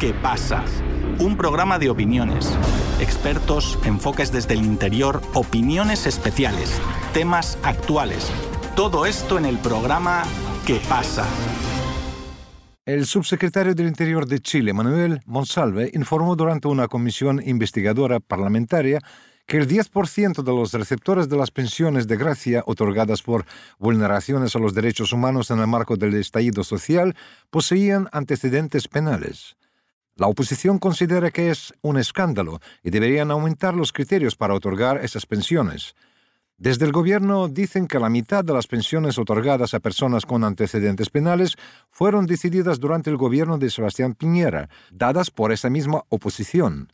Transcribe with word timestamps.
¿Qué 0.00 0.14
pasa? 0.14 0.64
Un 1.18 1.36
programa 1.36 1.78
de 1.78 1.90
opiniones, 1.90 2.58
expertos, 3.02 3.78
enfoques 3.84 4.32
desde 4.32 4.54
el 4.54 4.64
interior, 4.64 5.20
opiniones 5.34 6.06
especiales, 6.06 6.80
temas 7.12 7.58
actuales. 7.62 8.32
Todo 8.74 9.04
esto 9.04 9.36
en 9.36 9.44
el 9.44 9.58
programa 9.58 10.22
¿Qué 10.66 10.80
pasa? 10.88 11.26
El 12.86 13.04
subsecretario 13.04 13.74
del 13.74 13.88
Interior 13.88 14.26
de 14.26 14.40
Chile, 14.40 14.72
Manuel 14.72 15.20
Monsalve, 15.26 15.90
informó 15.92 16.34
durante 16.34 16.66
una 16.68 16.88
comisión 16.88 17.46
investigadora 17.46 18.20
parlamentaria 18.20 19.00
que 19.46 19.58
el 19.58 19.68
10% 19.68 20.42
de 20.42 20.52
los 20.52 20.72
receptores 20.72 21.28
de 21.28 21.36
las 21.36 21.50
pensiones 21.50 22.08
de 22.08 22.16
gracia 22.16 22.62
otorgadas 22.64 23.20
por 23.20 23.44
vulneraciones 23.78 24.56
a 24.56 24.60
los 24.60 24.72
derechos 24.72 25.12
humanos 25.12 25.50
en 25.50 25.58
el 25.58 25.66
marco 25.66 25.96
del 25.96 26.14
estallido 26.14 26.64
social 26.64 27.14
poseían 27.50 28.08
antecedentes 28.12 28.88
penales. 28.88 29.56
La 30.20 30.26
oposición 30.26 30.78
considera 30.78 31.30
que 31.30 31.48
es 31.48 31.72
un 31.80 31.96
escándalo 31.96 32.60
y 32.82 32.90
deberían 32.90 33.30
aumentar 33.30 33.72
los 33.72 33.90
criterios 33.90 34.36
para 34.36 34.52
otorgar 34.52 35.02
esas 35.02 35.24
pensiones. 35.24 35.94
Desde 36.58 36.84
el 36.84 36.92
gobierno 36.92 37.48
dicen 37.48 37.86
que 37.86 37.98
la 37.98 38.10
mitad 38.10 38.44
de 38.44 38.52
las 38.52 38.66
pensiones 38.66 39.16
otorgadas 39.16 39.72
a 39.72 39.80
personas 39.80 40.26
con 40.26 40.44
antecedentes 40.44 41.08
penales 41.08 41.56
fueron 41.88 42.26
decididas 42.26 42.80
durante 42.80 43.08
el 43.08 43.16
gobierno 43.16 43.56
de 43.56 43.70
Sebastián 43.70 44.12
Piñera, 44.12 44.68
dadas 44.90 45.30
por 45.30 45.52
esa 45.52 45.70
misma 45.70 46.02
oposición. 46.10 46.92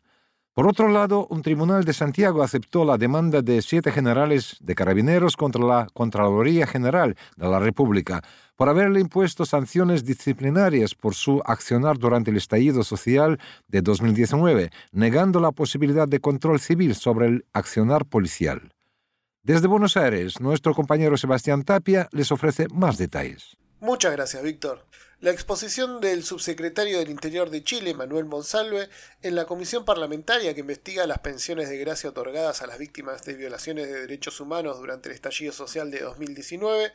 Por 0.57 0.67
otro 0.67 0.89
lado, 0.89 1.27
un 1.29 1.43
tribunal 1.43 1.85
de 1.85 1.93
Santiago 1.93 2.43
aceptó 2.43 2.87
la 2.87 2.97
demanda 2.97 3.43
de 3.43 3.61
siete 3.61 3.93
generales 3.93 4.57
de 4.61 4.75
carabineros 4.75 5.37
contra 5.37 5.63
la 5.63 5.87
Contraloría 5.93 6.67
General 6.67 7.15
de 7.37 7.47
la 7.47 7.59
República 7.59 8.23
por 8.57 8.71
haberle 8.71 9.01
impuesto 9.01 9.45
sanciones 9.45 10.07
disciplinarias 10.07 10.95
por 10.95 11.15
su 11.15 11.43
accionar 11.45 11.99
durante 11.99 12.31
el 12.31 12.39
estallido 12.39 12.85
social 12.85 13.39
de 13.69 13.83
2019, 13.83 14.71
negando 14.93 15.41
la 15.41 15.53
posibilidad 15.53 16.09
de 16.09 16.21
control 16.21 16.59
civil 16.59 16.95
sobre 16.95 17.27
el 17.27 17.45
accionar 17.53 18.07
policial. 18.07 18.73
Desde 19.43 19.69
Buenos 19.69 19.99
Aires, 19.99 20.41
nuestro 20.41 20.73
compañero 20.73 21.19
Sebastián 21.19 21.65
Tapia 21.65 22.09
les 22.13 22.33
ofrece 22.33 22.67
más 22.73 22.97
detalles. 22.97 23.59
Muchas 23.87 24.11
gracias, 24.11 24.43
Víctor. 24.43 24.85
La 25.21 25.31
exposición 25.31 26.01
del 26.01 26.25
subsecretario 26.25 26.99
del 26.99 27.09
Interior 27.09 27.51
de 27.51 27.63
Chile, 27.63 27.95
Manuel 27.95 28.25
Monsalve, 28.25 28.89
en 29.23 29.37
la 29.37 29.45
comisión 29.45 29.85
parlamentaria 29.85 30.53
que 30.55 30.63
investiga 30.63 31.07
las 31.07 31.21
pensiones 31.21 31.69
de 31.69 31.79
gracia 31.79 32.11
otorgadas 32.11 32.63
a 32.63 32.67
las 32.67 32.79
víctimas 32.79 33.23
de 33.23 33.35
violaciones 33.35 33.87
de 33.87 34.01
derechos 34.01 34.41
humanos 34.41 34.79
durante 34.79 35.09
el 35.09 35.15
estallido 35.15 35.53
social 35.53 35.93
de 35.93 36.01
2019, 36.01 36.93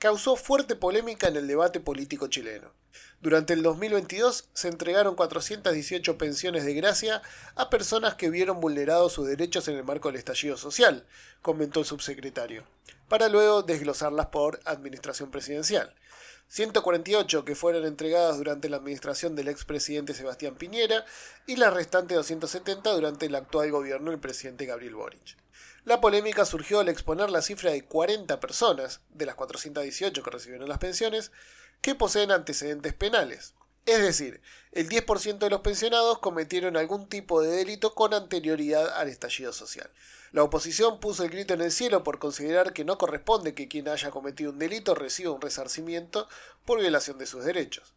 causó 0.00 0.34
fuerte 0.34 0.74
polémica 0.74 1.28
en 1.28 1.36
el 1.36 1.46
debate 1.46 1.78
político 1.78 2.26
chileno. 2.26 2.72
Durante 3.20 3.52
el 3.52 3.62
2022 3.62 4.48
se 4.52 4.66
entregaron 4.66 5.14
418 5.14 6.18
pensiones 6.18 6.64
de 6.64 6.74
gracia 6.74 7.22
a 7.54 7.70
personas 7.70 8.16
que 8.16 8.30
vieron 8.30 8.58
vulnerados 8.58 9.12
sus 9.12 9.28
derechos 9.28 9.68
en 9.68 9.76
el 9.76 9.84
marco 9.84 10.08
del 10.08 10.18
estallido 10.18 10.56
social, 10.56 11.06
comentó 11.40 11.78
el 11.78 11.86
subsecretario, 11.86 12.64
para 13.06 13.28
luego 13.28 13.62
desglosarlas 13.62 14.26
por 14.26 14.58
administración 14.64 15.30
presidencial. 15.30 15.94
148 16.52 17.46
que 17.46 17.54
fueron 17.54 17.86
entregadas 17.86 18.36
durante 18.36 18.68
la 18.68 18.76
administración 18.76 19.34
del 19.34 19.48
expresidente 19.48 20.12
Sebastián 20.12 20.54
Piñera 20.54 21.06
y 21.46 21.56
las 21.56 21.72
restantes 21.72 22.14
270 22.14 22.92
durante 22.92 23.24
el 23.24 23.34
actual 23.36 23.70
gobierno 23.70 24.10
del 24.10 24.20
presidente 24.20 24.66
Gabriel 24.66 24.94
Boric. 24.94 25.38
La 25.86 26.02
polémica 26.02 26.44
surgió 26.44 26.80
al 26.80 26.90
exponer 26.90 27.30
la 27.30 27.40
cifra 27.40 27.70
de 27.70 27.86
40 27.86 28.38
personas, 28.38 29.00
de 29.14 29.24
las 29.24 29.34
418 29.34 30.22
que 30.22 30.30
recibieron 30.30 30.68
las 30.68 30.76
pensiones, 30.76 31.32
que 31.80 31.94
poseen 31.94 32.30
antecedentes 32.30 32.92
penales. 32.92 33.54
Es 33.84 34.00
decir, 34.00 34.40
el 34.70 34.88
10% 34.88 35.38
de 35.38 35.50
los 35.50 35.60
pensionados 35.60 36.20
cometieron 36.20 36.76
algún 36.76 37.08
tipo 37.08 37.42
de 37.42 37.50
delito 37.50 37.94
con 37.94 38.14
anterioridad 38.14 38.96
al 38.96 39.08
estallido 39.08 39.52
social. 39.52 39.90
La 40.30 40.44
oposición 40.44 41.00
puso 41.00 41.24
el 41.24 41.30
grito 41.30 41.52
en 41.52 41.60
el 41.60 41.72
cielo 41.72 42.04
por 42.04 42.18
considerar 42.18 42.72
que 42.72 42.84
no 42.84 42.96
corresponde 42.96 43.54
que 43.54 43.68
quien 43.68 43.88
haya 43.88 44.10
cometido 44.10 44.50
un 44.50 44.58
delito 44.58 44.94
reciba 44.94 45.32
un 45.32 45.40
resarcimiento 45.40 46.28
por 46.64 46.80
violación 46.80 47.18
de 47.18 47.26
sus 47.26 47.44
derechos. 47.44 47.92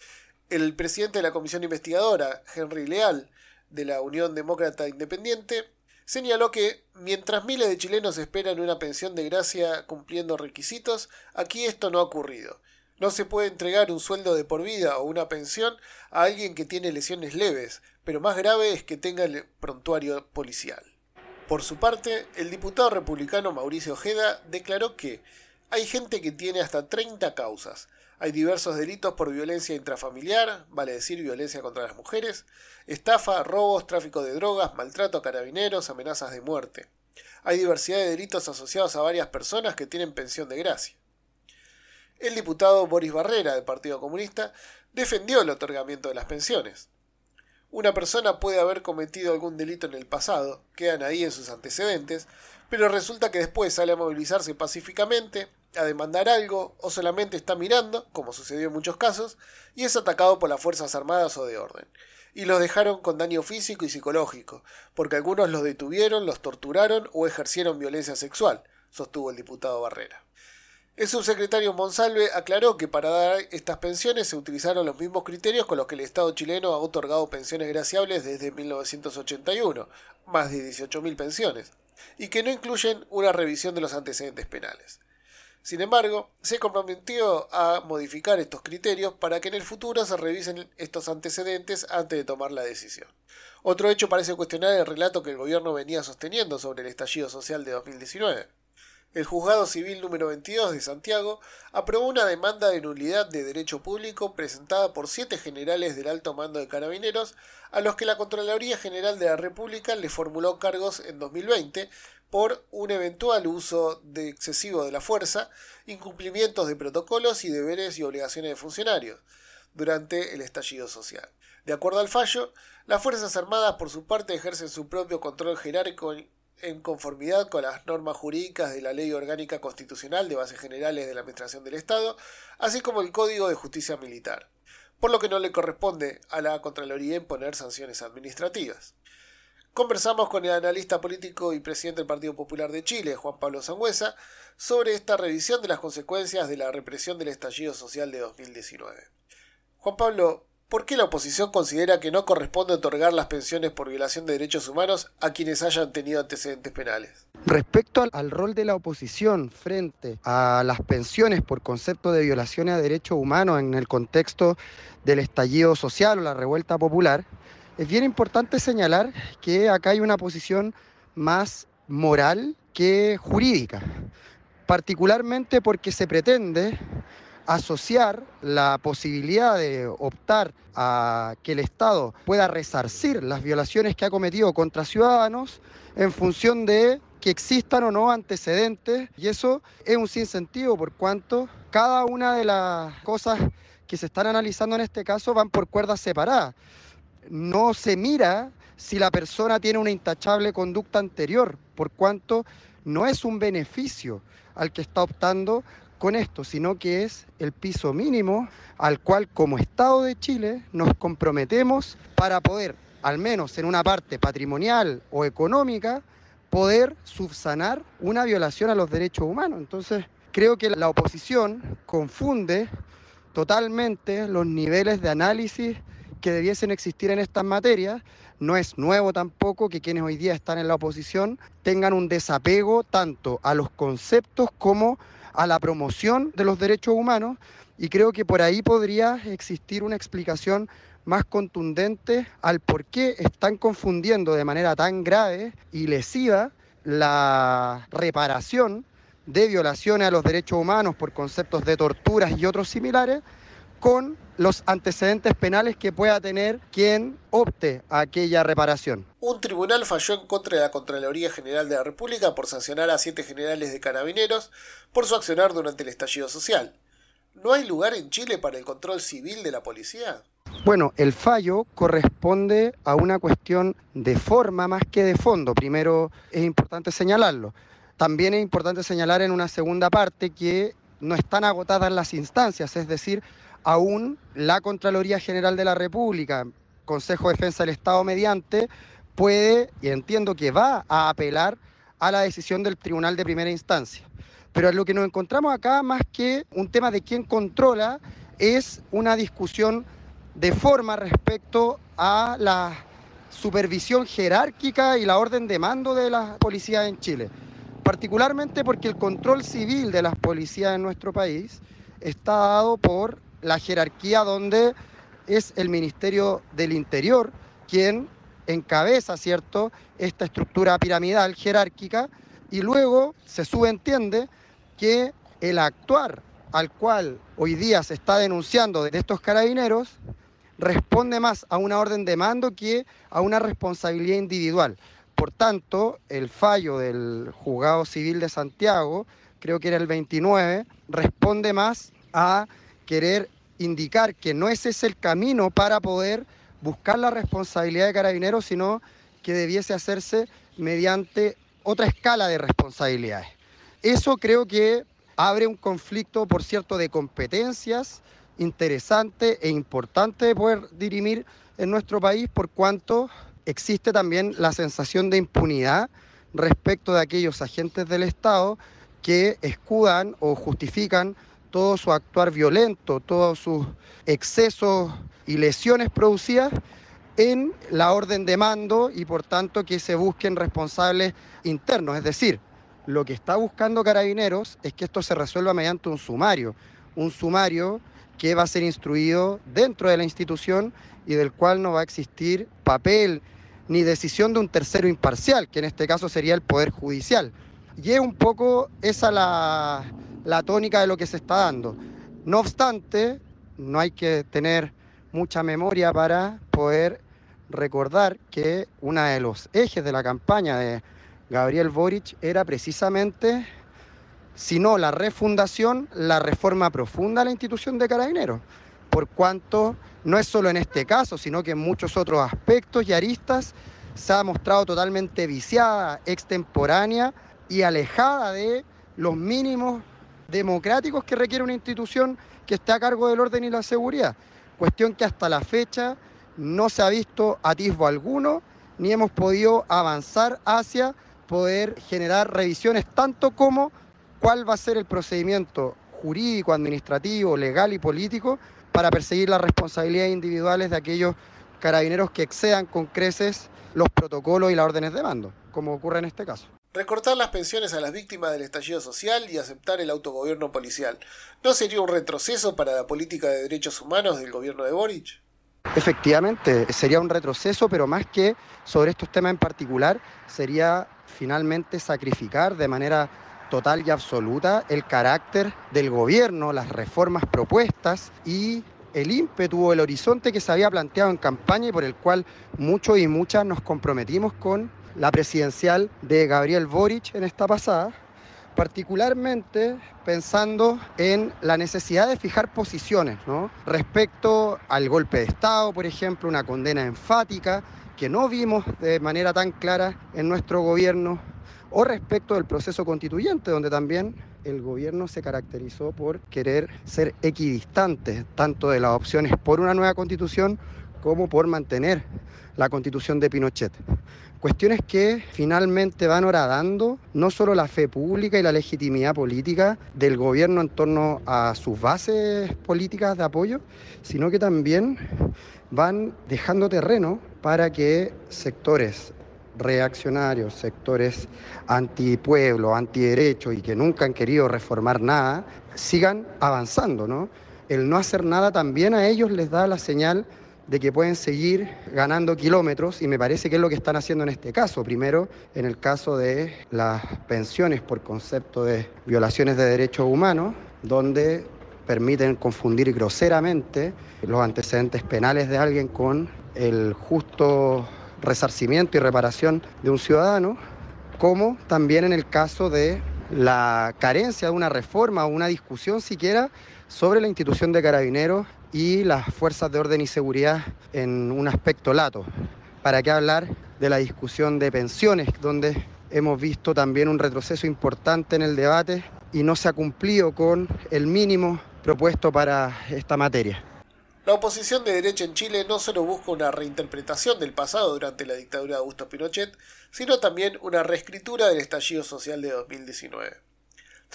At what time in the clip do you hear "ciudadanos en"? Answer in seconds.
184.86-186.12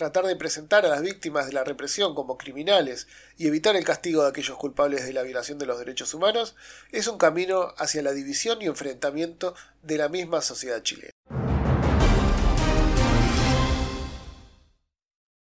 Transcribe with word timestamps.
Tratar 0.01 0.25
de 0.25 0.35
presentar 0.35 0.87
a 0.87 0.89
las 0.89 1.03
víctimas 1.03 1.47
de 1.47 1.53
la 1.53 1.63
represión 1.63 2.15
como 2.15 2.39
criminales 2.39 3.07
y 3.37 3.49
evitar 3.49 3.77
el 3.77 3.85
castigo 3.85 4.23
de 4.23 4.31
aquellos 4.31 4.57
culpables 4.57 5.05
de 5.05 5.13
la 5.13 5.23
violación 5.23 5.59
de 5.59 5.67
los 5.67 5.79
derechos 5.79 6.15
humanos 6.15 6.57
es 6.91 7.07
un 7.07 7.19
camino 7.19 7.75
hacia 7.77 8.01
la 8.01 8.13
división 8.13 8.63
y 8.63 8.65
enfrentamiento 8.65 9.55
de 9.83 9.99
la 9.99 10.09
misma 10.09 10.41
sociedad 10.41 10.83
chilena. 10.83 11.11